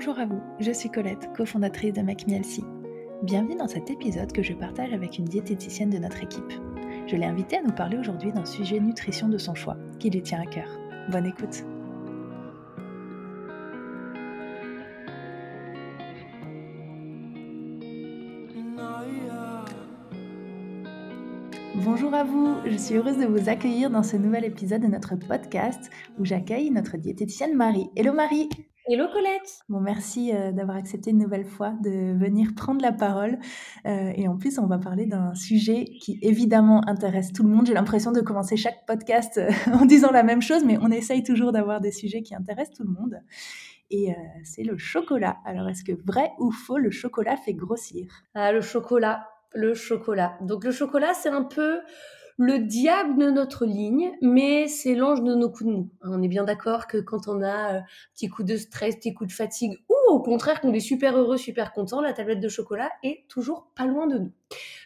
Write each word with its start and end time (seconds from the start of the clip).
Bonjour 0.00 0.18
à 0.18 0.24
vous, 0.24 0.40
je 0.58 0.72
suis 0.72 0.88
Colette, 0.88 1.28
cofondatrice 1.36 1.92
de 1.92 2.00
MacMielsi. 2.00 2.64
Bienvenue 3.22 3.56
dans 3.56 3.68
cet 3.68 3.90
épisode 3.90 4.32
que 4.32 4.42
je 4.42 4.54
partage 4.54 4.94
avec 4.94 5.18
une 5.18 5.26
diététicienne 5.26 5.90
de 5.90 5.98
notre 5.98 6.22
équipe. 6.22 6.54
Je 7.06 7.16
l'ai 7.16 7.26
invitée 7.26 7.58
à 7.58 7.62
nous 7.62 7.74
parler 7.74 7.98
aujourd'hui 7.98 8.32
d'un 8.32 8.46
sujet 8.46 8.80
nutrition 8.80 9.28
de 9.28 9.36
son 9.36 9.54
choix, 9.54 9.76
qui 9.98 10.08
lui 10.08 10.22
tient 10.22 10.40
à 10.40 10.46
cœur. 10.46 10.70
Bonne 11.10 11.26
écoute 11.26 11.64
Bonjour 21.74 22.14
à 22.14 22.24
vous, 22.24 22.56
je 22.64 22.76
suis 22.78 22.94
heureuse 22.94 23.18
de 23.18 23.26
vous 23.26 23.50
accueillir 23.50 23.90
dans 23.90 24.02
ce 24.02 24.16
nouvel 24.16 24.46
épisode 24.46 24.80
de 24.80 24.86
notre 24.86 25.16
podcast 25.16 25.90
où 26.18 26.24
j'accueille 26.24 26.70
notre 26.70 26.96
diététicienne 26.96 27.54
Marie. 27.54 27.90
Hello 27.96 28.14
Marie 28.14 28.48
Hello 28.86 29.08
Colette 29.12 29.60
Bon, 29.68 29.78
merci 29.78 30.34
euh, 30.34 30.52
d'avoir 30.52 30.78
accepté 30.78 31.10
une 31.10 31.18
nouvelle 31.18 31.44
fois 31.44 31.74
de 31.82 32.16
venir 32.18 32.54
prendre 32.56 32.80
la 32.80 32.92
parole. 32.92 33.38
Euh, 33.86 34.10
et 34.16 34.26
en 34.26 34.38
plus, 34.38 34.58
on 34.58 34.66
va 34.66 34.78
parler 34.78 35.04
d'un 35.04 35.34
sujet 35.34 35.84
qui 35.84 36.18
évidemment 36.22 36.80
intéresse 36.88 37.30
tout 37.32 37.42
le 37.42 37.50
monde. 37.50 37.66
J'ai 37.66 37.74
l'impression 37.74 38.10
de 38.10 38.22
commencer 38.22 38.56
chaque 38.56 38.86
podcast 38.86 39.36
euh, 39.36 39.50
en 39.74 39.84
disant 39.84 40.10
la 40.10 40.22
même 40.22 40.40
chose, 40.40 40.64
mais 40.64 40.78
on 40.80 40.90
essaye 40.90 41.22
toujours 41.22 41.52
d'avoir 41.52 41.82
des 41.82 41.92
sujets 41.92 42.22
qui 42.22 42.34
intéressent 42.34 42.78
tout 42.78 42.84
le 42.84 42.92
monde. 42.92 43.20
Et 43.90 44.14
c'est 44.44 44.62
le 44.62 44.78
chocolat. 44.78 45.38
Alors, 45.44 45.68
est-ce 45.68 45.82
que 45.82 45.90
vrai 46.06 46.30
ou 46.38 46.52
faux, 46.52 46.78
le 46.78 46.92
chocolat 46.92 47.36
fait 47.36 47.54
grossir? 47.54 48.22
Ah, 48.34 48.52
le 48.52 48.60
chocolat, 48.60 49.26
le 49.52 49.74
chocolat. 49.74 50.38
Donc 50.42 50.64
le 50.64 50.70
chocolat, 50.70 51.12
c'est 51.12 51.28
un 51.28 51.42
peu 51.42 51.80
le 52.40 52.58
diable 52.58 53.18
de 53.18 53.30
notre 53.30 53.66
ligne, 53.66 54.12
mais 54.22 54.66
c'est 54.66 54.94
l'ange 54.94 55.22
de 55.22 55.34
nos 55.34 55.50
coups 55.50 55.66
de 55.66 55.74
mou. 55.74 55.90
On 56.00 56.22
est 56.22 56.28
bien 56.28 56.44
d'accord 56.44 56.86
que 56.86 56.96
quand 56.96 57.28
on 57.28 57.42
a 57.42 57.76
un 57.76 57.82
petit 58.14 58.28
coup 58.28 58.44
de 58.44 58.56
stress, 58.56 58.96
petit 58.96 59.12
coup 59.12 59.26
de 59.26 59.32
fatigue, 59.32 59.76
ou 59.90 59.94
au 60.10 60.20
contraire 60.20 60.62
qu'on 60.62 60.72
est 60.72 60.80
super 60.80 61.18
heureux, 61.18 61.36
super 61.36 61.74
content, 61.74 62.00
la 62.00 62.14
tablette 62.14 62.40
de 62.40 62.48
chocolat 62.48 62.88
est 63.02 63.28
toujours 63.28 63.68
pas 63.76 63.84
loin 63.84 64.06
de 64.06 64.16
nous. 64.20 64.32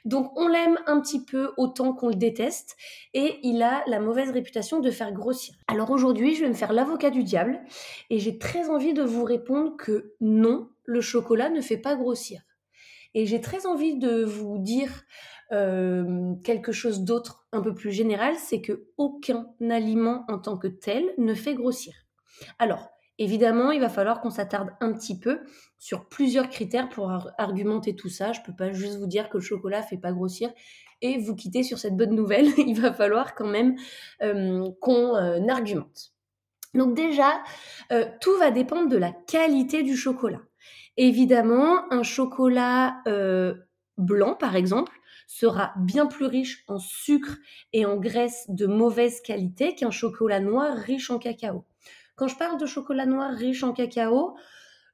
Donc 0.05 0.37
on 0.37 0.49
l'aime 0.49 0.81
un 0.87 1.01
petit 1.01 1.25
peu 1.25 1.53
autant 1.57 1.93
qu'on 1.93 2.09
le 2.09 2.17
déteste, 2.17 2.75
et 3.15 3.39
il 3.45 3.63
a 3.63 3.85
la 3.87 4.01
mauvaise 4.01 4.33
réputation 4.33 4.81
de 4.81 4.91
faire 4.91 5.13
grossir. 5.13 5.55
Alors 5.69 5.93
aujourd'hui, 5.93 6.35
je 6.35 6.43
vais 6.43 6.49
me 6.49 6.55
faire 6.55 6.73
l'avocat 6.73 7.11
du 7.11 7.23
diable, 7.23 7.61
et 8.11 8.19
j'ai 8.19 8.37
très 8.37 8.69
envie 8.69 8.95
de 8.95 9.05
vous 9.05 9.23
répondre 9.23 9.77
que 9.77 10.15
non, 10.21 10.71
le 10.87 11.01
chocolat 11.01 11.51
ne 11.51 11.61
fait 11.61 11.79
pas 11.79 11.95
grossir. 11.95 12.43
Et 13.17 13.27
j'ai 13.27 13.41
très 13.41 13.65
envie 13.65 13.97
de 13.97 14.25
vous 14.25 14.59
dire 14.59 15.05
euh, 15.53 16.35
quelque 16.43 16.73
chose 16.73 17.03
d'autre 17.03 17.47
un 17.53 17.61
peu 17.61 17.75
plus 17.75 17.93
général, 17.93 18.35
c'est 18.37 18.61
que 18.61 18.87
aucun 18.97 19.47
aliment 19.71 20.25
en 20.29 20.39
tant 20.39 20.57
que 20.57 20.69
tel 20.69 21.05
ne 21.19 21.35
fait 21.35 21.55
grossir. 21.55 21.95
Alors, 22.59 22.89
évidemment, 23.19 23.71
il 23.71 23.81
va 23.81 23.89
falloir 23.89 24.21
qu'on 24.21 24.31
s'attarde 24.31 24.71
un 24.81 24.93
petit 24.93 25.19
peu 25.19 25.41
sur 25.79 26.09
plusieurs 26.09 26.49
critères 26.49 26.89
pour 26.89 27.11
argumenter 27.39 27.95
tout 27.95 28.09
ça. 28.09 28.33
Je 28.33 28.41
ne 28.41 28.47
peux 28.47 28.57
pas 28.57 28.73
juste 28.73 28.99
vous 28.99 29.07
dire 29.07 29.29
que 29.29 29.37
le 29.37 29.43
chocolat 29.43 29.83
fait 29.83 29.99
pas 29.99 30.13
grossir 30.13 30.51
et 31.03 31.19
vous 31.19 31.35
quitter 31.35 31.63
sur 31.63 31.79
cette 31.79 31.97
bonne 31.97 32.15
nouvelle. 32.15 32.47
il 32.59 32.81
va 32.81 32.93
falloir 32.93 33.35
quand 33.35 33.49
même 33.49 33.77
euh, 34.23 34.65
qu'on 34.81 35.15
euh, 35.15 35.47
argumente. 35.49 36.13
Donc 36.73 36.97
déjà, 36.97 37.41
tout 38.21 38.37
va 38.41 38.51
dépendre 38.51 38.89
de 38.89 38.97
la 38.97 39.13
qualité 39.13 39.85
du 39.85 39.97
chocolat. 39.97 40.41
Évidemment, 40.97 41.85
un 41.93 42.03
chocolat 42.03 42.97
blanc, 43.97 44.35
par 44.35 44.57
exemple, 44.57 44.93
sera 45.27 45.73
bien 45.77 46.07
plus 46.07 46.27
riche 46.27 46.65
en 46.69 46.79
sucre 46.79 47.37
et 47.73 47.87
en 47.87 47.97
graisse 47.97 48.45
de 48.49 48.67
mauvaise 48.67 49.21
qualité 49.21 49.75
qu'un 49.75 49.91
chocolat 49.91 50.41
noir 50.41 50.77
riche 50.77 51.11
en 51.11 51.19
cacao. 51.19 51.65
Quand 52.17 52.29
je 52.29 52.37
parle 52.37 52.61
de 52.61 52.67
chocolat 52.67 53.07
noir 53.07 53.33
riche 53.33 53.63
en 53.63 53.73
cacao, 53.73 54.37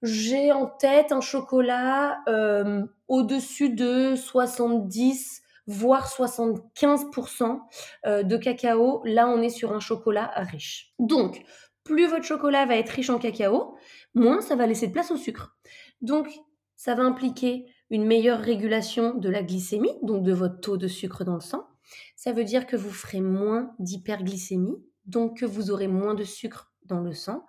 j'ai 0.02 0.52
en 0.52 0.66
tête 0.66 1.12
un 1.12 1.20
chocolat 1.20 2.20
euh, 2.28 2.82
au-dessus 3.08 3.70
de 3.70 4.14
70 4.16 5.42
voire 5.66 6.08
75% 6.08 7.60
euh, 8.06 8.22
de 8.22 8.36
cacao. 8.36 9.02
Là, 9.04 9.28
on 9.28 9.40
est 9.40 9.50
sur 9.50 9.72
un 9.72 9.80
chocolat 9.80 10.32
riche. 10.36 10.92
Donc, 10.98 11.42
plus 11.84 12.06
votre 12.06 12.24
chocolat 12.24 12.66
va 12.66 12.76
être 12.76 12.90
riche 12.90 13.10
en 13.10 13.18
cacao, 13.18 13.76
moins 14.14 14.40
ça 14.40 14.56
va 14.56 14.66
laisser 14.66 14.88
de 14.88 14.92
place 14.92 15.10
au 15.10 15.16
sucre. 15.16 15.56
Donc, 16.02 16.28
ça 16.76 16.94
va 16.94 17.02
impliquer 17.02 17.66
une 17.90 18.04
meilleure 18.04 18.40
régulation 18.40 19.14
de 19.14 19.28
la 19.28 19.42
glycémie, 19.42 19.98
donc 20.02 20.22
de 20.22 20.32
votre 20.32 20.60
taux 20.60 20.76
de 20.76 20.88
sucre 20.88 21.24
dans 21.24 21.34
le 21.34 21.40
sang. 21.40 21.66
Ça 22.16 22.32
veut 22.32 22.44
dire 22.44 22.66
que 22.66 22.76
vous 22.76 22.90
ferez 22.90 23.20
moins 23.20 23.74
d'hyperglycémie, 23.78 24.82
donc 25.06 25.38
que 25.38 25.46
vous 25.46 25.70
aurez 25.70 25.88
moins 25.88 26.14
de 26.14 26.24
sucre 26.24 26.72
dans 26.84 27.00
le 27.00 27.12
sang, 27.12 27.44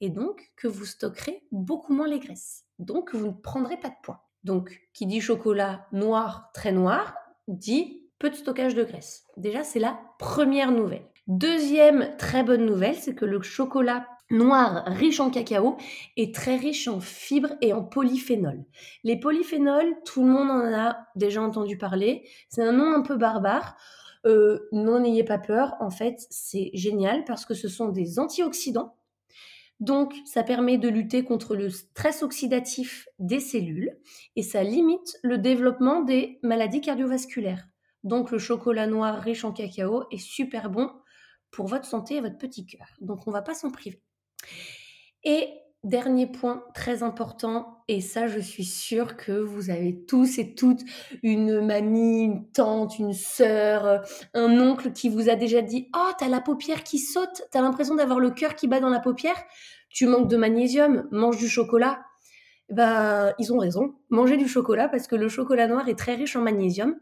et 0.00 0.10
donc 0.10 0.52
que 0.56 0.68
vous 0.68 0.84
stockerez 0.84 1.42
beaucoup 1.50 1.94
moins 1.94 2.08
les 2.08 2.18
graisses. 2.18 2.64
Donc 2.78 3.14
vous 3.14 3.28
ne 3.28 3.32
prendrez 3.32 3.78
pas 3.78 3.88
de 3.88 3.94
poids. 4.02 4.28
Donc 4.44 4.80
qui 4.92 5.06
dit 5.06 5.20
chocolat 5.20 5.86
noir, 5.92 6.50
très 6.52 6.72
noir, 6.72 7.14
dit 7.48 8.02
peu 8.18 8.30
de 8.30 8.34
stockage 8.34 8.74
de 8.74 8.84
graisse. 8.84 9.24
Déjà, 9.36 9.64
c'est 9.64 9.80
la 9.80 9.98
première 10.18 10.72
nouvelle. 10.72 11.06
Deuxième 11.26 12.16
très 12.18 12.44
bonne 12.44 12.64
nouvelle, 12.64 12.94
c'est 12.94 13.14
que 13.14 13.24
le 13.24 13.42
chocolat 13.42 14.06
noir 14.30 14.84
riche 14.86 15.20
en 15.20 15.30
cacao 15.30 15.76
et 16.16 16.32
très 16.32 16.56
riche 16.56 16.88
en 16.88 17.00
fibres 17.00 17.54
et 17.60 17.72
en 17.72 17.82
polyphénols. 17.82 18.64
Les 19.04 19.18
polyphénols, 19.18 19.94
tout 20.04 20.24
le 20.24 20.30
monde 20.30 20.50
en 20.50 20.72
a 20.72 20.98
déjà 21.14 21.42
entendu 21.42 21.78
parler. 21.78 22.28
C'est 22.48 22.62
un 22.62 22.72
nom 22.72 22.92
un 22.92 23.02
peu 23.02 23.16
barbare. 23.16 23.76
Euh, 24.26 24.68
non, 24.72 25.00
n'ayez 25.00 25.24
pas 25.24 25.38
peur. 25.38 25.74
En 25.80 25.90
fait, 25.90 26.26
c'est 26.30 26.70
génial 26.74 27.24
parce 27.24 27.46
que 27.46 27.54
ce 27.54 27.68
sont 27.68 27.88
des 27.88 28.18
antioxydants. 28.18 28.96
Donc, 29.78 30.14
ça 30.24 30.42
permet 30.42 30.78
de 30.78 30.88
lutter 30.88 31.22
contre 31.22 31.54
le 31.54 31.68
stress 31.68 32.22
oxydatif 32.22 33.08
des 33.18 33.40
cellules 33.40 33.98
et 34.34 34.42
ça 34.42 34.62
limite 34.62 35.18
le 35.22 35.36
développement 35.36 36.00
des 36.00 36.38
maladies 36.42 36.80
cardiovasculaires. 36.80 37.68
Donc, 38.02 38.30
le 38.30 38.38
chocolat 38.38 38.86
noir 38.86 39.20
riche 39.20 39.44
en 39.44 39.52
cacao 39.52 40.04
est 40.10 40.18
super 40.18 40.70
bon 40.70 40.90
pour 41.50 41.66
votre 41.66 41.84
santé 41.84 42.16
et 42.16 42.20
votre 42.20 42.38
petit 42.38 42.66
cœur. 42.66 42.86
Donc, 43.00 43.26
on 43.26 43.30
ne 43.30 43.36
va 43.36 43.42
pas 43.42 43.54
s'en 43.54 43.70
priver. 43.70 44.02
Et 45.24 45.48
dernier 45.86 46.26
point 46.26 46.64
très 46.74 47.02
important, 47.02 47.84
et 47.86 48.00
ça 48.00 48.26
je 48.26 48.40
suis 48.40 48.64
sûre 48.64 49.16
que 49.16 49.32
vous 49.32 49.70
avez 49.70 50.04
tous 50.04 50.38
et 50.38 50.54
toutes 50.54 50.82
une 51.22 51.60
mamie, 51.60 52.24
une 52.24 52.50
tante, 52.50 52.98
une 52.98 53.12
sœur, 53.12 54.02
un 54.34 54.60
oncle 54.60 54.92
qui 54.92 55.08
vous 55.08 55.28
a 55.28 55.36
déjà 55.36 55.62
dit 55.62 55.88
Oh, 55.96 56.10
t'as 56.18 56.28
la 56.28 56.40
paupière 56.40 56.82
qui 56.82 56.98
saute, 56.98 57.42
t'as 57.52 57.62
l'impression 57.62 57.94
d'avoir 57.94 58.18
le 58.18 58.30
cœur 58.30 58.56
qui 58.56 58.66
bat 58.66 58.80
dans 58.80 58.88
la 58.88 59.00
paupière, 59.00 59.36
tu 59.88 60.06
manques 60.06 60.28
de 60.28 60.36
magnésium, 60.36 61.08
mange 61.12 61.38
du 61.38 61.48
chocolat. 61.48 62.00
Bah, 62.68 63.32
ils 63.38 63.52
ont 63.52 63.58
raison, 63.58 63.94
mangez 64.10 64.36
du 64.36 64.48
chocolat 64.48 64.88
parce 64.88 65.06
que 65.06 65.14
le 65.14 65.28
chocolat 65.28 65.68
noir 65.68 65.88
est 65.88 65.96
très 65.96 66.16
riche 66.16 66.34
en 66.34 66.40
magnésium, 66.40 66.96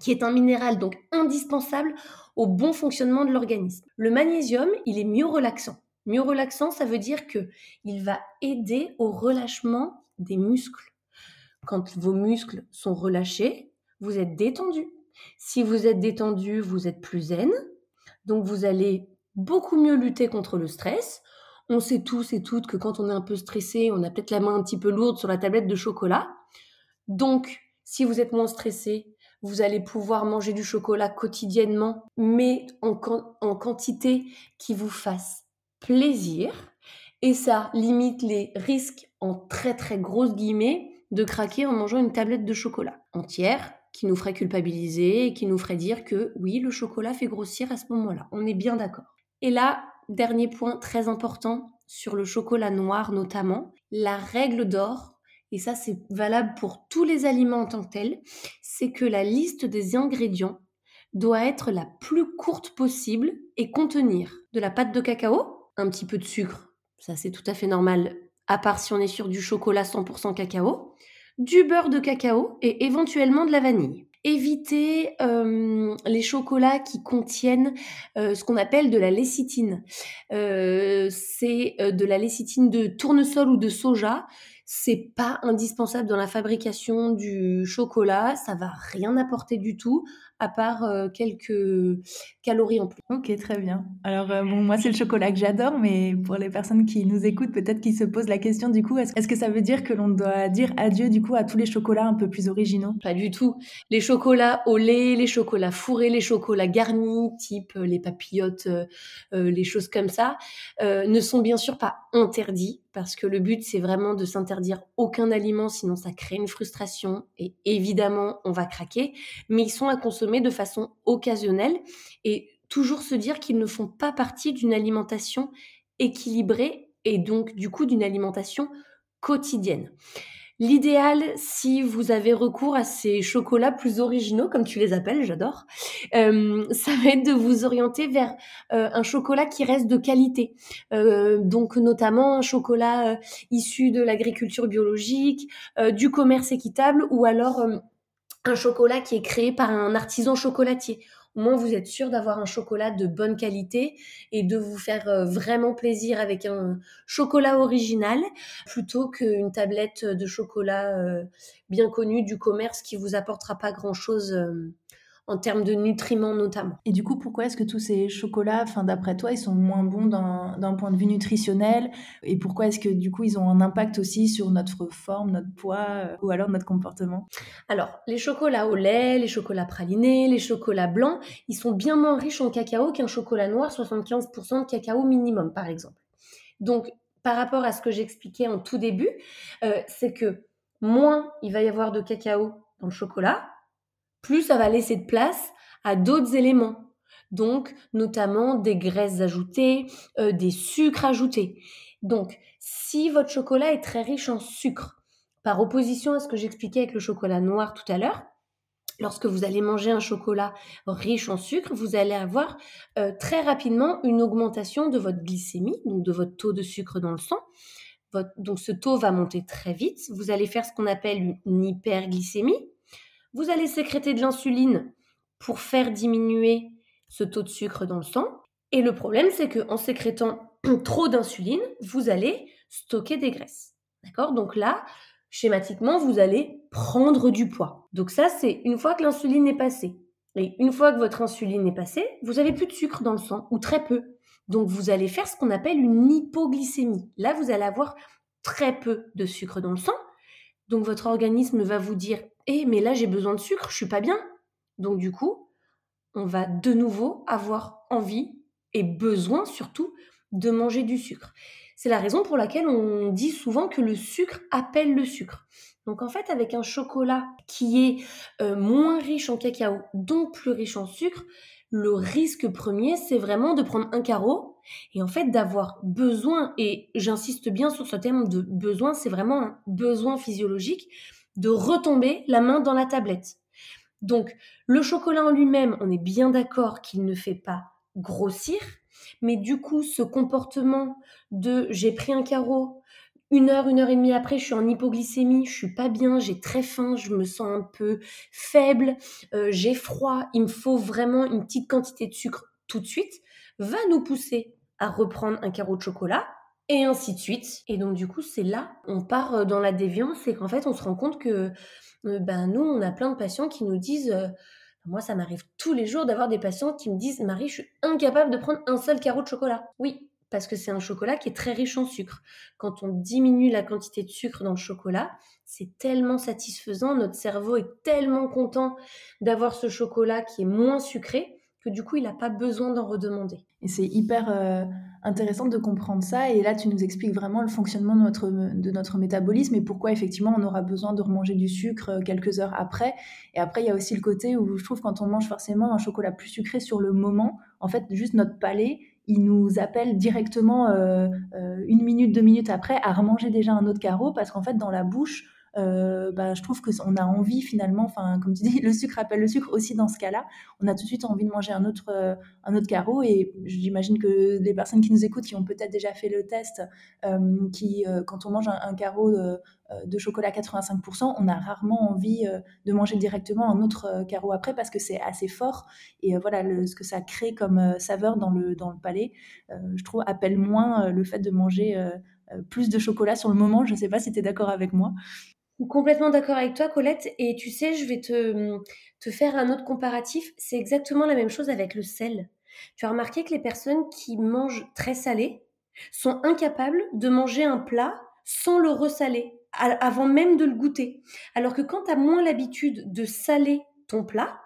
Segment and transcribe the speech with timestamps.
[0.00, 1.94] qui est un minéral donc indispensable
[2.36, 3.84] au bon fonctionnement de l'organisme.
[3.96, 5.76] Le magnésium, il est mieux relaxant.
[6.08, 7.50] Mieux relaxant, ça veut dire que
[7.84, 10.94] il va aider au relâchement des muscles.
[11.66, 14.88] Quand vos muscles sont relâchés, vous êtes détendu.
[15.36, 17.50] Si vous êtes détendu, vous êtes plus zen.
[18.24, 21.20] Donc vous allez beaucoup mieux lutter contre le stress.
[21.68, 24.30] On sait tous et toutes que quand on est un peu stressé, on a peut-être
[24.30, 26.26] la main un petit peu lourde sur la tablette de chocolat.
[27.06, 32.94] Donc, si vous êtes moins stressé, vous allez pouvoir manger du chocolat quotidiennement, mais en
[32.94, 34.24] quantité
[34.56, 35.47] qui vous fasse
[35.80, 36.52] plaisir
[37.22, 42.12] et ça limite les risques en très très grosses guillemets de craquer en mangeant une
[42.12, 46.60] tablette de chocolat entière qui nous ferait culpabiliser et qui nous ferait dire que oui,
[46.60, 48.28] le chocolat fait grossir à ce moment-là.
[48.32, 49.16] On est bien d'accord.
[49.40, 55.18] Et là, dernier point très important sur le chocolat noir notamment, la règle d'or,
[55.50, 58.20] et ça c'est valable pour tous les aliments en tant que tels,
[58.62, 60.60] c'est que la liste des ingrédients
[61.14, 66.04] doit être la plus courte possible et contenir de la pâte de cacao, un petit
[66.04, 68.16] peu de sucre, ça c'est tout à fait normal,
[68.46, 70.94] à part si on est sur du chocolat 100% cacao,
[71.38, 74.06] du beurre de cacao et éventuellement de la vanille.
[74.24, 75.10] éviter
[76.06, 77.74] les chocolats qui contiennent
[78.16, 79.84] ce qu'on appelle de la lécithine.
[80.30, 84.26] c'est de la lécithine de tournesol ou de soja.
[84.70, 90.04] C'est pas indispensable dans la fabrication du chocolat, ça va rien apporter du tout
[90.40, 91.98] à part euh, quelques
[92.42, 93.02] calories en plus.
[93.08, 93.84] Ok, très bien.
[94.04, 97.24] Alors, euh, bon, moi, c'est le chocolat que j'adore, mais pour les personnes qui nous
[97.24, 99.92] écoutent, peut-être qu'ils se posent la question, du coup, est-ce que ça veut dire que
[99.94, 102.94] l'on doit dire adieu, du coup, à tous les chocolats un peu plus originaux?
[103.02, 103.56] Pas du tout.
[103.90, 108.68] Les chocolats au lait, les chocolats fourrés, les chocolats garnis, type euh, les papillotes,
[109.32, 110.36] les choses comme ça,
[110.80, 115.30] ne sont bien sûr pas interdits parce que le but, c'est vraiment de s'interdire aucun
[115.30, 119.14] aliment, sinon ça crée une frustration et évidemment, on va craquer.
[119.48, 121.78] Mais ils sont à consommer de façon occasionnelle
[122.24, 125.52] et toujours se dire qu'ils ne font pas partie d'une alimentation
[126.00, 128.68] équilibrée et donc du coup d'une alimentation
[129.20, 129.92] quotidienne.
[130.60, 135.66] L'idéal, si vous avez recours à ces chocolats plus originaux, comme tu les appelles, j'adore,
[136.16, 138.34] euh, ça va être de vous orienter vers
[138.72, 140.54] euh, un chocolat qui reste de qualité.
[140.92, 143.20] Euh, donc notamment un chocolat
[143.52, 145.48] issu de l'agriculture biologique,
[145.92, 147.64] du commerce équitable, ou alors
[148.48, 151.04] un chocolat qui est créé par un artisan chocolatier.
[151.36, 153.94] Au moins vous êtes sûr d'avoir un chocolat de bonne qualité
[154.32, 158.18] et de vous faire euh, vraiment plaisir avec un chocolat original
[158.66, 161.24] plutôt qu'une tablette de chocolat euh,
[161.70, 164.74] bien connue du commerce qui vous apportera pas grand chose euh,
[165.28, 166.78] en termes de nutriments notamment.
[166.86, 169.84] Et du coup, pourquoi est-ce que tous ces chocolats, enfin, d'après toi, ils sont moins
[169.84, 171.90] bons d'un point de vue nutritionnel?
[172.22, 175.54] Et pourquoi est-ce que du coup, ils ont un impact aussi sur notre forme, notre
[175.54, 177.28] poids euh, ou alors notre comportement?
[177.68, 182.18] Alors, les chocolats au lait, les chocolats pralinés, les chocolats blancs, ils sont bien moins
[182.18, 186.00] riches en cacao qu'un chocolat noir, 75% de cacao minimum par exemple.
[186.60, 186.90] Donc,
[187.22, 189.10] par rapport à ce que j'expliquais en tout début,
[189.62, 190.44] euh, c'est que
[190.80, 193.46] moins il va y avoir de cacao dans le chocolat,
[194.22, 195.50] plus ça va laisser de place
[195.84, 196.94] à d'autres éléments.
[197.30, 199.86] Donc, notamment des graisses ajoutées,
[200.18, 201.62] euh, des sucres ajoutés.
[202.02, 205.02] Donc, si votre chocolat est très riche en sucre,
[205.42, 208.22] par opposition à ce que j'expliquais avec le chocolat noir tout à l'heure,
[209.00, 210.52] lorsque vous allez manger un chocolat
[210.86, 212.58] riche en sucre, vous allez avoir
[212.98, 217.12] euh, très rapidement une augmentation de votre glycémie, donc de votre taux de sucre dans
[217.12, 217.38] le sang.
[218.36, 220.00] donc ce taux va monter très vite.
[220.10, 222.68] Vous allez faire ce qu'on appelle une hyperglycémie.
[223.34, 224.92] Vous allez sécréter de l'insuline
[225.38, 226.70] pour faire diminuer
[227.08, 228.26] ce taux de sucre dans le sang.
[228.72, 233.74] Et le problème, c'est qu'en sécrétant trop d'insuline, vous allez stocker des graisses.
[234.04, 234.32] D'accord?
[234.32, 234.84] Donc là,
[235.30, 237.88] schématiquement, vous allez prendre du poids.
[237.92, 239.98] Donc ça, c'est une fois que l'insuline est passée.
[240.34, 243.18] Et une fois que votre insuline est passée, vous n'avez plus de sucre dans le
[243.18, 244.02] sang, ou très peu.
[244.46, 247.10] Donc vous allez faire ce qu'on appelle une hypoglycémie.
[247.16, 247.96] Là, vous allez avoir
[248.42, 249.94] très peu de sucre dans le sang.
[250.68, 253.88] Donc votre organisme va vous dire eh, mais là j'ai besoin de sucre, je suis
[253.88, 254.18] pas bien.
[254.78, 255.50] Donc du coup,
[256.14, 258.32] on va de nouveau avoir envie
[258.72, 259.94] et besoin surtout
[260.32, 261.32] de manger du sucre.
[261.76, 265.46] C'est la raison pour laquelle on dit souvent que le sucre appelle le sucre.
[265.86, 270.50] Donc en fait, avec un chocolat qui est euh, moins riche en cacao, donc plus
[270.50, 271.24] riche en sucre,
[271.70, 274.56] le risque premier, c'est vraiment de prendre un carreau
[274.94, 279.42] et en fait d'avoir besoin, et j'insiste bien sur ce terme de besoin, c'est vraiment
[279.42, 280.88] un besoin physiologique,
[281.36, 283.36] de retomber la main dans la tablette.
[284.02, 287.64] Donc le chocolat en lui-même, on est bien d'accord qu'il ne fait pas
[287.96, 288.58] grossir,
[289.22, 290.96] mais du coup ce comportement
[291.30, 292.82] de j'ai pris un carreau,
[293.30, 296.18] une heure, une heure et demie après, je suis en hypoglycémie, je suis pas bien,
[296.18, 298.00] j'ai très faim, je me sens un peu
[298.32, 298.96] faible,
[299.34, 303.12] euh, j'ai froid, il me faut vraiment une petite quantité de sucre tout de suite,
[303.58, 306.26] va nous pousser à reprendre un carreau de chocolat
[306.68, 307.62] et ainsi de suite.
[307.66, 310.66] Et donc du coup, c'est là, on part euh, dans la déviance et qu'en fait,
[310.66, 311.52] on se rend compte que
[312.06, 314.14] euh, ben nous, on a plein de patients qui nous disent
[314.88, 317.70] moi, ça m'arrive tous les jours d'avoir des patients qui me disent Marie, je suis
[317.82, 319.68] incapable de prendre un seul carreau de chocolat.
[319.78, 322.22] Oui, parce que c'est un chocolat qui est très riche en sucre.
[322.56, 325.10] Quand on diminue la quantité de sucre dans le chocolat,
[325.44, 328.76] c'est tellement satisfaisant, notre cerveau est tellement content
[329.20, 332.86] d'avoir ce chocolat qui est moins sucré que du coup, il n'a pas besoin d'en
[332.86, 333.44] redemander.
[333.62, 334.64] Et c'est hyper euh,
[335.02, 336.30] intéressant de comprendre ça.
[336.30, 339.90] Et là, tu nous expliques vraiment le fonctionnement de notre, de notre métabolisme et pourquoi
[339.90, 342.94] effectivement on aura besoin de remanger du sucre euh, quelques heures après.
[343.34, 345.72] Et après, il y a aussi le côté où je trouve quand on mange forcément
[345.72, 349.96] un chocolat plus sucré sur le moment, en fait, juste notre palais, il nous appelle
[349.96, 354.30] directement euh, euh, une minute, deux minutes après à remanger déjà un autre carreau parce
[354.30, 355.24] qu'en fait, dans la bouche,
[356.12, 359.28] bah, je trouve qu'on a envie finalement, enfin, comme tu dis, le sucre appelle le
[359.28, 360.26] sucre aussi dans ce cas-là.
[360.60, 363.02] On a tout de suite envie de manger un autre, un autre carreau.
[363.02, 366.62] Et j'imagine que les personnes qui nous écoutent, qui ont peut-être déjà fait le test,
[367.52, 369.40] qui, quand on mange un, carreau de,
[369.86, 372.26] de chocolat 85%, on a rarement envie
[372.64, 375.66] de manger directement un autre carreau après parce que c'est assez fort.
[376.02, 379.12] Et voilà, ce que ça crée comme saveur dans le, dans le palais,
[379.48, 381.76] je trouve, appelle moins le fait de manger
[382.50, 383.64] plus de chocolat sur le moment.
[383.64, 384.92] Je ne sais pas si tu es d'accord avec moi.
[385.66, 387.08] Complètement d'accord avec toi, Colette.
[387.18, 388.58] Et tu sais, je vais te,
[389.00, 390.32] te faire un autre comparatif.
[390.36, 392.28] C'est exactement la même chose avec le sel.
[392.76, 395.42] Tu as remarqué que les personnes qui mangent très salé
[395.92, 401.02] sont incapables de manger un plat sans le ressaler, avant même de le goûter.
[401.34, 404.38] Alors que quand tu as moins l'habitude de saler ton plat,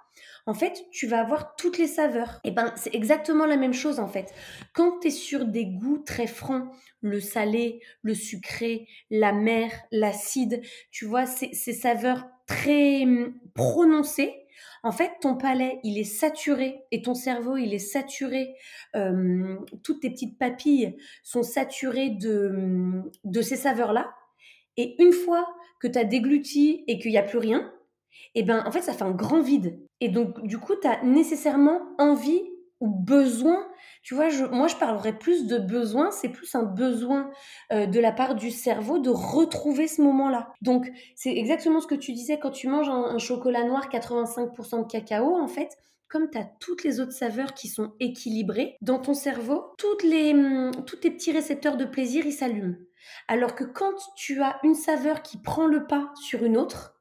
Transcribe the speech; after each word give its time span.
en 0.46 0.54
fait, 0.54 0.84
tu 0.90 1.06
vas 1.06 1.20
avoir 1.20 1.54
toutes 1.56 1.78
les 1.78 1.86
saveurs. 1.86 2.40
Et 2.44 2.48
eh 2.48 2.50
ben, 2.50 2.72
c'est 2.76 2.94
exactement 2.94 3.46
la 3.46 3.56
même 3.56 3.72
chose 3.72 4.00
en 4.00 4.08
fait. 4.08 4.34
Quand 4.74 4.98
tu 5.00 5.08
es 5.08 5.10
sur 5.10 5.44
des 5.44 5.66
goûts 5.66 6.02
très 6.04 6.26
francs, 6.26 6.68
le 7.00 7.20
salé, 7.20 7.80
le 8.02 8.14
sucré, 8.14 8.88
la 9.10 9.32
mer, 9.32 9.70
l'acide, 9.90 10.62
tu 10.90 11.04
vois, 11.04 11.26
ces, 11.26 11.52
saveurs 11.52 12.26
très 12.46 13.02
hum, 13.02 13.34
prononcées, 13.54 14.34
en 14.84 14.90
fait, 14.90 15.12
ton 15.20 15.36
palais, 15.36 15.78
il 15.84 15.96
est 15.98 16.04
saturé 16.04 16.82
et 16.90 17.02
ton 17.02 17.14
cerveau, 17.14 17.56
il 17.56 17.72
est 17.72 17.78
saturé. 17.78 18.54
Hum, 18.94 19.64
toutes 19.84 20.00
tes 20.00 20.10
petites 20.10 20.38
papilles 20.38 20.96
sont 21.22 21.44
saturées 21.44 22.10
de, 22.10 22.48
hum, 22.48 23.10
de 23.24 23.42
ces 23.42 23.56
saveurs-là. 23.56 24.12
Et 24.76 24.96
une 25.02 25.12
fois 25.12 25.46
que 25.80 25.86
tu 25.86 25.98
as 25.98 26.04
dégluti 26.04 26.84
et 26.88 26.98
qu'il 26.98 27.10
n'y 27.10 27.18
a 27.18 27.22
plus 27.22 27.38
rien, 27.38 27.72
et 28.34 28.42
ben 28.42 28.62
en 28.66 28.70
fait 28.70 28.82
ça 28.82 28.92
fait 28.92 29.04
un 29.04 29.12
grand 29.12 29.40
vide. 29.40 29.78
Et 30.00 30.08
donc 30.08 30.42
du 30.42 30.58
coup 30.58 30.74
tu 30.80 30.86
as 30.86 31.02
nécessairement 31.02 31.80
envie 31.98 32.42
ou 32.82 32.88
besoin, 32.88 33.64
tu 34.02 34.16
vois, 34.16 34.28
je, 34.28 34.44
moi 34.44 34.66
je 34.66 34.74
parlerais 34.74 35.16
plus 35.16 35.46
de 35.46 35.56
besoin, 35.56 36.10
c'est 36.10 36.28
plus 36.28 36.52
un 36.56 36.64
besoin 36.64 37.30
euh, 37.72 37.86
de 37.86 38.00
la 38.00 38.10
part 38.10 38.34
du 38.34 38.50
cerveau 38.50 38.98
de 38.98 39.08
retrouver 39.08 39.86
ce 39.86 40.02
moment-là. 40.02 40.52
Donc 40.62 40.90
c'est 41.14 41.32
exactement 41.32 41.80
ce 41.80 41.86
que 41.86 41.94
tu 41.94 42.12
disais 42.12 42.40
quand 42.40 42.50
tu 42.50 42.66
manges 42.66 42.88
un, 42.88 43.18
chocolat 43.18 43.62
noir 43.62 43.88
85% 43.88 44.82
de 44.82 44.90
cacao, 44.90 45.36
en 45.36 45.46
fait, 45.46 45.68
comme 46.08 46.28
tu 46.28 46.38
as 46.38 46.50
toutes 46.58 46.82
les 46.82 46.98
autres 46.98 47.12
saveurs 47.12 47.54
qui 47.54 47.68
sont 47.68 47.92
équilibrées, 48.00 48.76
dans 48.82 48.98
ton 48.98 49.14
cerveau, 49.14 49.66
toutes 49.78 50.02
les, 50.02 50.32
hum, 50.32 50.72
tous 50.84 50.96
tes 50.96 51.12
petits 51.12 51.30
récepteurs 51.30 51.76
de 51.76 51.84
plaisir, 51.84 52.26
ils 52.26 52.32
s'allument. 52.32 52.74
Alors 53.28 53.54
que 53.54 53.64
quand 53.64 53.94
tu 54.16 54.42
as 54.42 54.58
une 54.64 54.74
saveur 54.74 55.22
qui 55.22 55.38
prend 55.38 55.66
le 55.66 55.86
pas 55.86 56.10
sur 56.20 56.42
une 56.42 56.56
autre, 56.56 57.00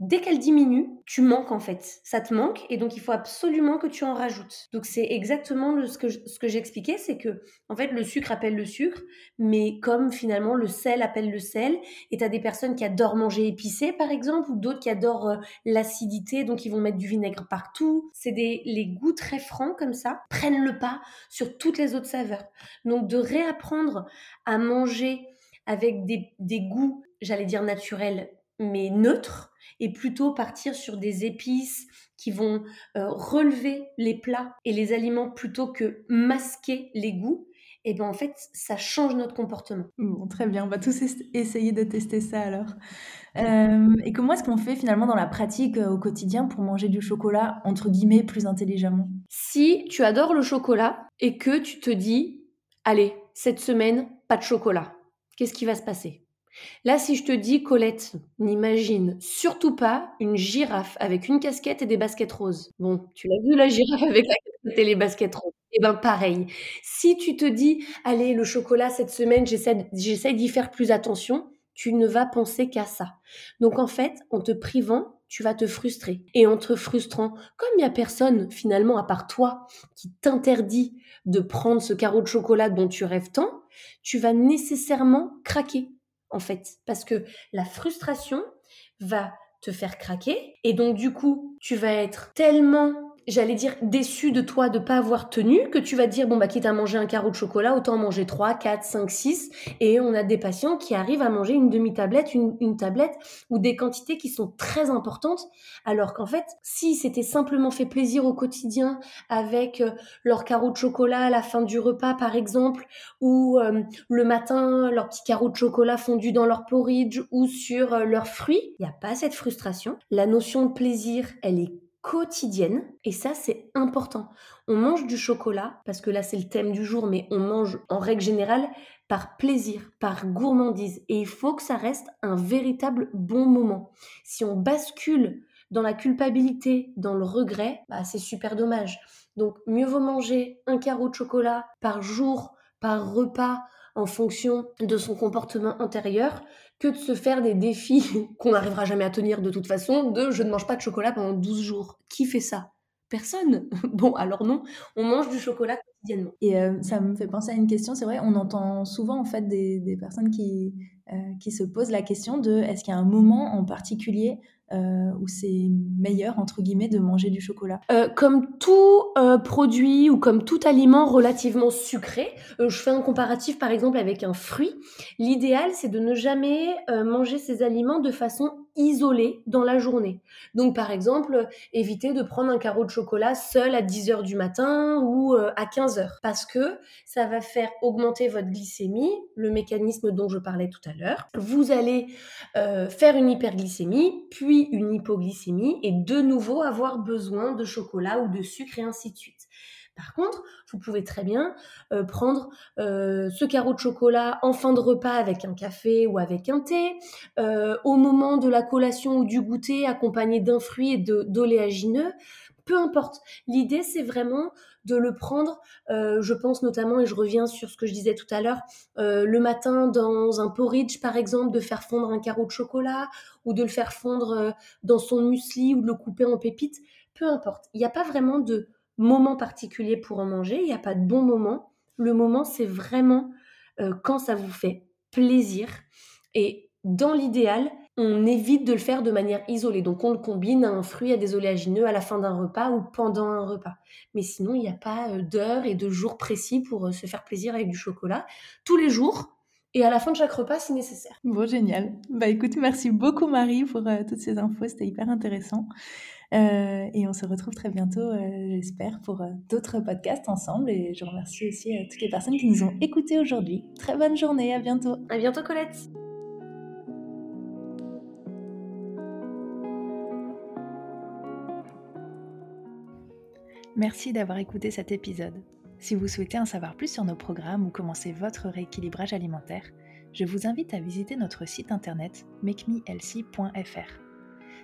Dès 0.00 0.20
qu'elle 0.20 0.38
diminue, 0.38 0.90
tu 1.06 1.22
manques 1.22 1.50
en 1.50 1.58
fait. 1.58 2.00
Ça 2.04 2.20
te 2.20 2.32
manque 2.32 2.64
et 2.70 2.76
donc 2.76 2.96
il 2.96 3.00
faut 3.00 3.10
absolument 3.10 3.78
que 3.78 3.88
tu 3.88 4.04
en 4.04 4.14
rajoutes. 4.14 4.68
Donc 4.72 4.86
c'est 4.86 5.06
exactement 5.10 5.72
le, 5.72 5.88
ce 5.88 5.98
que, 5.98 6.08
ce 6.08 6.38
que 6.38 6.46
j'expliquais, 6.46 6.98
c'est 6.98 7.18
que 7.18 7.42
en 7.68 7.74
fait 7.74 7.88
le 7.88 8.04
sucre 8.04 8.30
appelle 8.30 8.54
le 8.54 8.64
sucre, 8.64 9.02
mais 9.38 9.80
comme 9.80 10.12
finalement 10.12 10.54
le 10.54 10.68
sel 10.68 11.02
appelle 11.02 11.32
le 11.32 11.40
sel, 11.40 11.76
et 12.12 12.16
tu 12.16 12.22
as 12.22 12.28
des 12.28 12.38
personnes 12.38 12.76
qui 12.76 12.84
adorent 12.84 13.16
manger 13.16 13.48
épicé 13.48 13.92
par 13.92 14.10
exemple, 14.10 14.52
ou 14.52 14.56
d'autres 14.56 14.78
qui 14.78 14.90
adorent 14.90 15.30
euh, 15.30 15.36
l'acidité, 15.64 16.44
donc 16.44 16.64
ils 16.64 16.70
vont 16.70 16.80
mettre 16.80 16.98
du 16.98 17.08
vinaigre 17.08 17.48
partout. 17.48 18.08
C'est 18.14 18.32
des 18.32 18.62
les 18.66 18.86
goûts 18.86 19.14
très 19.14 19.40
francs 19.40 19.76
comme 19.76 19.94
ça 19.94 20.20
prennent 20.30 20.64
le 20.64 20.78
pas 20.78 21.00
sur 21.28 21.58
toutes 21.58 21.76
les 21.76 21.96
autres 21.96 22.06
saveurs. 22.06 22.44
Donc 22.84 23.08
de 23.08 23.16
réapprendre 23.16 24.06
à 24.46 24.58
manger 24.58 25.26
avec 25.66 26.06
des, 26.06 26.32
des 26.38 26.60
goûts, 26.60 27.02
j'allais 27.20 27.46
dire 27.46 27.62
naturels, 27.62 28.30
mais 28.58 28.90
neutres, 28.90 29.52
et 29.80 29.92
plutôt 29.92 30.34
partir 30.34 30.74
sur 30.74 30.96
des 30.96 31.24
épices 31.24 31.86
qui 32.16 32.30
vont 32.30 32.64
euh, 32.96 33.08
relever 33.08 33.88
les 33.96 34.18
plats 34.18 34.54
et 34.64 34.72
les 34.72 34.92
aliments 34.92 35.30
plutôt 35.30 35.72
que 35.72 36.04
masquer 36.08 36.90
les 36.94 37.12
goûts, 37.12 37.48
et 37.84 37.92
eh 37.92 37.94
bien 37.94 38.06
en 38.06 38.12
fait, 38.12 38.34
ça 38.52 38.76
change 38.76 39.14
notre 39.14 39.34
comportement. 39.34 39.84
Bon, 39.96 40.26
très 40.26 40.46
bien, 40.46 40.64
on 40.64 40.68
va 40.68 40.78
tous 40.78 41.00
essayer 41.32 41.72
de 41.72 41.84
tester 41.84 42.20
ça 42.20 42.40
alors. 42.40 42.74
Euh, 43.36 43.94
et 44.04 44.12
comment 44.12 44.32
est-ce 44.32 44.42
qu'on 44.42 44.56
fait 44.56 44.74
finalement 44.74 45.06
dans 45.06 45.14
la 45.14 45.26
pratique 45.26 45.78
euh, 45.78 45.88
au 45.88 45.96
quotidien 45.96 46.46
pour 46.46 46.60
manger 46.60 46.88
du 46.88 47.00
chocolat, 47.00 47.62
entre 47.64 47.88
guillemets, 47.88 48.24
plus 48.24 48.46
intelligemment? 48.46 49.08
Si 49.30 49.86
tu 49.88 50.02
adores 50.02 50.34
le 50.34 50.42
chocolat 50.42 51.06
et 51.20 51.38
que 51.38 51.58
tu 51.58 51.78
te 51.78 51.90
dis, 51.90 52.42
allez, 52.84 53.14
cette 53.32 53.60
semaine, 53.60 54.08
pas 54.26 54.36
de 54.36 54.42
chocolat, 54.42 54.92
qu'est-ce 55.36 55.54
qui 55.54 55.64
va 55.64 55.76
se 55.76 55.82
passer? 55.82 56.27
Là, 56.84 56.98
si 56.98 57.16
je 57.16 57.24
te 57.24 57.32
dis, 57.32 57.62
Colette, 57.62 58.12
n'imagine 58.38 59.16
surtout 59.20 59.74
pas 59.74 60.10
une 60.20 60.36
girafe 60.36 60.96
avec 61.00 61.28
une 61.28 61.40
casquette 61.40 61.82
et 61.82 61.86
des 61.86 61.96
baskets 61.96 62.32
roses. 62.32 62.72
Bon, 62.78 63.06
tu 63.14 63.28
l'as 63.28 63.40
vu 63.44 63.56
la 63.56 63.68
girafe 63.68 64.02
avec 64.02 64.26
la 64.26 64.34
casquette 64.34 64.78
et 64.78 64.84
les 64.84 64.96
baskets 64.96 65.34
roses. 65.34 65.52
Eh 65.72 65.80
ben 65.80 65.94
pareil. 65.94 66.46
Si 66.82 67.16
tu 67.16 67.36
te 67.36 67.44
dis, 67.44 67.84
allez, 68.04 68.34
le 68.34 68.44
chocolat 68.44 68.90
cette 68.90 69.10
semaine, 69.10 69.46
j'essaie 69.46 70.32
d'y 70.32 70.48
faire 70.48 70.70
plus 70.70 70.90
attention, 70.90 71.50
tu 71.74 71.92
ne 71.92 72.06
vas 72.06 72.26
penser 72.26 72.70
qu'à 72.70 72.84
ça. 72.84 73.14
Donc 73.60 73.78
en 73.78 73.86
fait, 73.86 74.14
en 74.30 74.40
te 74.40 74.52
privant, 74.52 75.20
tu 75.28 75.42
vas 75.42 75.54
te 75.54 75.66
frustrer. 75.66 76.22
Et 76.34 76.46
en 76.46 76.56
te 76.56 76.74
frustrant, 76.74 77.34
comme 77.56 77.68
il 77.74 77.78
n'y 77.78 77.84
a 77.84 77.90
personne 77.90 78.50
finalement 78.50 78.96
à 78.96 79.04
part 79.04 79.26
toi 79.26 79.66
qui 79.94 80.10
t'interdit 80.20 80.96
de 81.26 81.40
prendre 81.40 81.82
ce 81.82 81.92
carreau 81.92 82.22
de 82.22 82.26
chocolat 82.26 82.70
dont 82.70 82.88
tu 82.88 83.04
rêves 83.04 83.30
tant, 83.30 83.62
tu 84.02 84.18
vas 84.18 84.32
nécessairement 84.32 85.34
craquer 85.44 85.90
en 86.30 86.40
fait, 86.40 86.66
parce 86.86 87.04
que 87.04 87.24
la 87.52 87.64
frustration 87.64 88.42
va 89.00 89.32
te 89.60 89.72
faire 89.72 89.98
craquer. 89.98 90.54
Et 90.64 90.72
donc 90.72 90.96
du 90.96 91.12
coup, 91.12 91.56
tu 91.60 91.76
vas 91.76 91.92
être 91.92 92.32
tellement 92.34 92.92
j'allais 93.28 93.54
dire, 93.54 93.76
déçu 93.82 94.32
de 94.32 94.40
toi 94.40 94.68
de 94.68 94.78
pas 94.78 94.96
avoir 94.96 95.30
tenu, 95.30 95.70
que 95.70 95.78
tu 95.78 95.96
vas 95.96 96.06
dire, 96.06 96.26
bon, 96.26 96.36
bah, 96.36 96.48
quitte 96.48 96.66
à 96.66 96.72
manger 96.72 96.98
un 96.98 97.06
carreau 97.06 97.30
de 97.30 97.34
chocolat, 97.34 97.74
autant 97.74 97.94
en 97.94 97.98
manger 97.98 98.26
3, 98.26 98.54
4, 98.54 98.82
5, 98.82 99.10
6. 99.10 99.50
Et 99.80 100.00
on 100.00 100.14
a 100.14 100.22
des 100.22 100.38
patients 100.38 100.76
qui 100.76 100.94
arrivent 100.94 101.22
à 101.22 101.28
manger 101.28 101.52
une 101.52 101.68
demi-tablette, 101.68 102.34
une, 102.34 102.76
tablette, 102.76 103.14
ou 103.50 103.58
des 103.58 103.76
quantités 103.76 104.16
qui 104.16 104.28
sont 104.28 104.52
très 104.56 104.90
importantes. 104.90 105.42
Alors 105.84 106.14
qu'en 106.14 106.26
fait, 106.26 106.44
si 106.62 106.94
c'était 106.94 107.22
simplement 107.22 107.70
fait 107.70 107.86
plaisir 107.86 108.24
au 108.24 108.34
quotidien 108.34 108.98
avec 109.28 109.80
euh, 109.80 109.90
leur 110.24 110.44
carreau 110.44 110.70
de 110.70 110.76
chocolat 110.76 111.20
à 111.20 111.30
la 111.30 111.42
fin 111.42 111.62
du 111.62 111.78
repas, 111.78 112.14
par 112.14 112.34
exemple, 112.34 112.86
ou 113.20 113.58
euh, 113.58 113.82
le 114.08 114.24
matin, 114.24 114.90
leur 114.90 115.08
petit 115.08 115.22
carreau 115.24 115.50
de 115.50 115.56
chocolat 115.56 115.96
fondu 115.96 116.32
dans 116.32 116.46
leur 116.46 116.64
porridge 116.66 117.20
ou 117.30 117.46
sur 117.46 117.92
euh, 117.92 118.04
leurs 118.04 118.28
fruits, 118.28 118.74
il 118.78 118.82
n'y 118.82 118.88
a 118.88 118.94
pas 119.00 119.14
cette 119.14 119.34
frustration. 119.34 119.96
La 120.10 120.26
notion 120.26 120.66
de 120.66 120.72
plaisir, 120.72 121.28
elle 121.42 121.58
est 121.58 121.87
quotidienne 122.02 122.84
et 123.04 123.12
ça 123.12 123.34
c'est 123.34 123.70
important. 123.74 124.30
On 124.66 124.76
mange 124.76 125.06
du 125.06 125.16
chocolat 125.16 125.80
parce 125.84 126.00
que 126.00 126.10
là 126.10 126.22
c'est 126.22 126.36
le 126.36 126.48
thème 126.48 126.72
du 126.72 126.84
jour 126.84 127.06
mais 127.06 127.26
on 127.30 127.38
mange 127.38 127.78
en 127.88 127.98
règle 127.98 128.22
générale 128.22 128.68
par 129.08 129.36
plaisir, 129.36 129.90
par 130.00 130.26
gourmandise 130.26 131.02
et 131.08 131.20
il 131.20 131.26
faut 131.26 131.54
que 131.54 131.62
ça 131.62 131.76
reste 131.76 132.08
un 132.22 132.36
véritable 132.36 133.10
bon 133.14 133.46
moment. 133.46 133.90
Si 134.24 134.44
on 134.44 134.56
bascule 134.56 135.42
dans 135.70 135.82
la 135.82 135.94
culpabilité, 135.94 136.92
dans 136.96 137.14
le 137.14 137.24
regret, 137.24 137.80
bah, 137.88 138.04
c'est 138.04 138.18
super 138.18 138.56
dommage. 138.56 138.98
Donc 139.36 139.58
mieux 139.66 139.86
vaut 139.86 140.00
manger 140.00 140.60
un 140.66 140.78
carreau 140.78 141.08
de 141.08 141.14
chocolat 141.14 141.66
par 141.80 142.02
jour, 142.02 142.54
par 142.80 143.12
repas 143.12 143.60
en 143.94 144.06
fonction 144.06 144.68
de 144.80 144.96
son 144.96 145.14
comportement 145.14 145.76
antérieur 145.80 146.42
que 146.78 146.88
de 146.88 146.96
se 146.96 147.14
faire 147.14 147.42
des 147.42 147.54
défis 147.54 148.02
qu'on 148.38 148.52
n'arrivera 148.52 148.84
jamais 148.84 149.04
à 149.04 149.10
tenir 149.10 149.42
de 149.42 149.50
toute 149.50 149.66
façon, 149.66 150.10
de 150.10 150.30
je 150.30 150.42
ne 150.42 150.50
mange 150.50 150.66
pas 150.66 150.76
de 150.76 150.80
chocolat 150.80 151.12
pendant 151.12 151.32
12 151.32 151.62
jours. 151.62 151.98
Qui 152.08 152.24
fait 152.24 152.40
ça? 152.40 152.72
Personne. 153.08 153.68
Bon, 153.92 154.12
alors 154.14 154.44
non, 154.44 154.62
on 154.96 155.04
mange 155.04 155.28
du 155.30 155.38
chocolat 155.38 155.76
quotidiennement. 155.76 156.32
Et 156.40 156.58
euh, 156.60 156.80
ça 156.82 157.00
me 157.00 157.14
fait 157.14 157.26
penser 157.26 157.50
à 157.50 157.54
une 157.54 157.66
question, 157.66 157.94
c'est 157.94 158.04
vrai, 158.04 158.20
on 158.22 158.34
entend 158.34 158.84
souvent 158.84 159.18
en 159.18 159.24
fait 159.24 159.48
des, 159.48 159.96
personnes 159.98 160.30
qui, 160.30 160.74
euh, 161.12 161.16
qui 161.40 161.50
se 161.50 161.64
posent 161.64 161.90
la 161.90 162.02
question 162.02 162.38
de 162.38 162.58
est-ce 162.58 162.84
qu'il 162.84 162.92
y 162.92 162.96
a 162.96 163.00
un 163.00 163.04
moment 163.04 163.54
en 163.54 163.64
particulier 163.64 164.38
euh, 164.72 165.10
où 165.20 165.28
c'est 165.28 165.70
meilleur, 165.98 166.38
entre 166.38 166.60
guillemets, 166.62 166.88
de 166.88 166.98
manger 166.98 167.30
du 167.30 167.40
chocolat. 167.40 167.80
Euh, 167.90 168.08
Comme 168.08 168.58
tout 168.58 169.02
euh, 169.16 169.38
produit 169.38 170.10
ou 170.10 170.18
comme 170.18 170.44
tout 170.44 170.60
aliment 170.64 171.06
relativement 171.06 171.70
sucré, 171.70 172.28
je 172.58 172.76
fais 172.76 172.90
un 172.90 173.00
comparatif 173.00 173.58
par 173.58 173.70
exemple 173.70 173.98
avec 173.98 174.22
un 174.22 174.34
fruit, 174.34 174.74
l'idéal 175.18 175.70
c'est 175.72 175.88
de 175.88 175.98
ne 175.98 176.14
jamais 176.14 176.76
manger 177.04 177.38
ces 177.38 177.62
aliments 177.62 178.00
de 178.00 178.10
façon 178.10 178.50
isolé 178.78 179.42
dans 179.46 179.64
la 179.64 179.78
journée. 179.78 180.20
Donc 180.54 180.74
par 180.74 180.90
exemple, 180.90 181.48
éviter 181.72 182.14
de 182.14 182.22
prendre 182.22 182.50
un 182.50 182.58
carreau 182.58 182.84
de 182.84 182.90
chocolat 182.90 183.34
seul 183.34 183.74
à 183.74 183.82
10 183.82 184.10
heures 184.10 184.22
du 184.22 184.36
matin 184.36 185.02
ou 185.04 185.34
euh, 185.34 185.50
à 185.56 185.66
15 185.66 185.98
heures 185.98 186.18
parce 186.22 186.46
que 186.46 186.78
ça 187.04 187.26
va 187.26 187.40
faire 187.40 187.68
augmenter 187.82 188.28
votre 188.28 188.48
glycémie, 188.48 189.12
le 189.34 189.50
mécanisme 189.50 190.12
dont 190.12 190.28
je 190.28 190.38
parlais 190.38 190.70
tout 190.70 190.88
à 190.88 190.94
l'heure. 190.94 191.28
Vous 191.34 191.72
allez 191.72 192.06
euh, 192.56 192.88
faire 192.88 193.16
une 193.16 193.28
hyperglycémie, 193.30 194.24
puis 194.30 194.68
une 194.72 194.94
hypoglycémie 194.94 195.80
et 195.82 195.92
de 195.92 196.20
nouveau 196.20 196.62
avoir 196.62 196.98
besoin 196.98 197.52
de 197.52 197.64
chocolat 197.64 198.20
ou 198.20 198.28
de 198.28 198.42
sucre 198.42 198.78
et 198.78 198.82
ainsi 198.82 199.12
de 199.12 199.16
suite. 199.16 199.48
Par 199.98 200.14
contre, 200.14 200.44
vous 200.70 200.78
pouvez 200.78 201.02
très 201.02 201.24
bien 201.24 201.56
euh, 201.92 202.04
prendre 202.04 202.50
euh, 202.78 203.30
ce 203.30 203.44
carreau 203.44 203.74
de 203.74 203.80
chocolat 203.80 204.38
en 204.42 204.52
fin 204.52 204.72
de 204.72 204.78
repas 204.78 205.14
avec 205.14 205.44
un 205.44 205.54
café 205.54 206.06
ou 206.06 206.18
avec 206.18 206.48
un 206.48 206.60
thé, 206.60 207.00
euh, 207.40 207.76
au 207.82 207.96
moment 207.96 208.36
de 208.36 208.48
la 208.48 208.62
collation 208.62 209.16
ou 209.16 209.24
du 209.24 209.42
goûter 209.42 209.86
accompagné 209.86 210.38
d'un 210.38 210.60
fruit 210.60 210.92
et 210.92 210.98
d'oléagineux. 210.98 212.12
Peu 212.64 212.78
importe. 212.78 213.22
L'idée, 213.48 213.82
c'est 213.82 214.04
vraiment 214.04 214.52
de 214.84 214.94
le 214.94 215.14
prendre, 215.14 215.60
je 215.88 216.34
pense 216.34 216.62
notamment, 216.62 217.00
et 217.00 217.06
je 217.06 217.14
reviens 217.14 217.46
sur 217.46 217.70
ce 217.70 217.78
que 217.78 217.86
je 217.86 217.92
disais 217.92 218.14
tout 218.14 218.26
à 218.30 218.42
l'heure, 218.42 218.60
le 218.96 219.38
matin 219.38 219.86
dans 219.86 220.42
un 220.42 220.48
porridge, 220.48 221.00
par 221.00 221.16
exemple, 221.16 221.50
de 221.50 221.60
faire 221.60 221.82
fondre 221.82 222.10
un 222.10 222.18
carreau 222.18 222.44
de 222.44 222.50
chocolat 222.50 223.08
ou 223.46 223.54
de 223.54 223.62
le 223.62 223.68
faire 223.68 223.94
fondre 223.94 224.54
dans 224.82 224.98
son 224.98 225.22
muesli 225.22 225.74
ou 225.74 225.80
de 225.80 225.86
le 225.86 225.94
couper 225.94 226.26
en 226.26 226.36
pépites. 226.36 226.76
Peu 227.14 227.26
importe. 227.26 227.70
Il 227.72 227.78
n'y 227.78 227.86
a 227.86 227.90
pas 227.90 228.04
vraiment 228.04 228.38
de 228.38 228.68
moment 228.98 229.36
particulier 229.36 229.96
pour 229.96 230.18
en 230.18 230.26
manger, 230.26 230.60
il 230.60 230.66
n'y 230.66 230.72
a 230.72 230.78
pas 230.78 230.94
de 230.94 231.06
bon 231.06 231.22
moment. 231.22 231.72
Le 231.96 232.12
moment, 232.12 232.44
c'est 232.44 232.66
vraiment 232.66 233.30
euh, 233.80 233.94
quand 234.04 234.18
ça 234.18 234.34
vous 234.34 234.50
fait 234.50 234.84
plaisir. 235.10 235.68
Et 236.34 236.70
dans 236.84 237.14
l'idéal, 237.14 237.70
on 237.96 238.26
évite 238.26 238.64
de 238.64 238.72
le 238.72 238.78
faire 238.78 239.02
de 239.02 239.10
manière 239.10 239.42
isolée. 239.48 239.82
Donc 239.82 240.04
on 240.04 240.12
le 240.12 240.18
combine 240.18 240.64
à 240.64 240.70
un 240.70 240.82
fruit, 240.82 241.12
à 241.12 241.16
des 241.16 241.34
oléagineux 241.34 241.86
à 241.86 241.92
la 241.92 242.00
fin 242.00 242.18
d'un 242.18 242.34
repas 242.34 242.70
ou 242.70 242.82
pendant 242.82 243.26
un 243.26 243.44
repas. 243.44 243.74
Mais 244.14 244.22
sinon, 244.22 244.54
il 244.54 244.60
n'y 244.60 244.68
a 244.68 244.72
pas 244.72 245.08
euh, 245.10 245.22
d'heure 245.22 245.64
et 245.64 245.74
de 245.74 245.88
jour 245.88 246.16
précis 246.16 246.60
pour 246.60 246.86
euh, 246.86 246.92
se 246.92 247.06
faire 247.06 247.24
plaisir 247.24 247.54
avec 247.54 247.68
du 247.68 247.76
chocolat. 247.76 248.26
Tous 248.64 248.76
les 248.76 248.90
jours, 248.90 249.34
et 249.74 249.84
à 249.84 249.90
la 249.90 250.00
fin 250.00 250.12
de 250.12 250.16
chaque 250.16 250.32
repas 250.32 250.58
si 250.58 250.72
nécessaire. 250.72 251.18
Bon, 251.24 251.46
génial. 251.46 251.92
Bah 252.08 252.28
écoute, 252.28 252.56
merci 252.56 252.90
beaucoup 252.90 253.26
Marie 253.26 253.64
pour 253.64 253.82
toutes 254.08 254.20
ces 254.20 254.38
infos, 254.38 254.66
c'était 254.66 254.86
hyper 254.86 255.10
intéressant. 255.10 255.66
Euh, 256.34 256.88
et 256.92 257.08
on 257.08 257.14
se 257.14 257.24
retrouve 257.24 257.54
très 257.54 257.70
bientôt, 257.70 258.00
euh, 258.00 258.56
j'espère, 258.56 259.00
pour 259.00 259.22
euh, 259.22 259.28
d'autres 259.48 259.80
podcasts 259.80 260.28
ensemble. 260.28 260.70
Et 260.70 260.92
je 260.94 261.04
remercie 261.04 261.48
aussi 261.48 261.74
toutes 261.90 262.00
les 262.00 262.08
personnes 262.08 262.36
qui 262.36 262.46
nous 262.46 262.62
ont 262.62 262.74
écoutés 262.80 263.18
aujourd'hui. 263.18 263.64
Très 263.78 263.96
bonne 263.96 264.16
journée, 264.16 264.54
à 264.54 264.58
bientôt. 264.58 264.96
À 265.08 265.16
bientôt, 265.16 265.42
Colette. 265.42 265.88
Merci 273.76 274.12
d'avoir 274.12 274.38
écouté 274.38 274.70
cet 274.72 274.90
épisode. 274.90 275.40
Si 275.78 275.94
vous 275.94 276.08
souhaitez 276.08 276.38
en 276.38 276.44
savoir 276.44 276.76
plus 276.76 276.92
sur 276.92 277.04
nos 277.04 277.14
programmes 277.14 277.64
ou 277.64 277.70
commencer 277.70 278.10
votre 278.10 278.48
rééquilibrage 278.48 279.12
alimentaire, 279.12 279.62
je 280.12 280.24
vous 280.24 280.48
invite 280.48 280.74
à 280.74 280.80
visiter 280.80 281.14
notre 281.14 281.46
site 281.46 281.70
internet 281.70 282.26
makemehealthy.fr. 282.42 284.07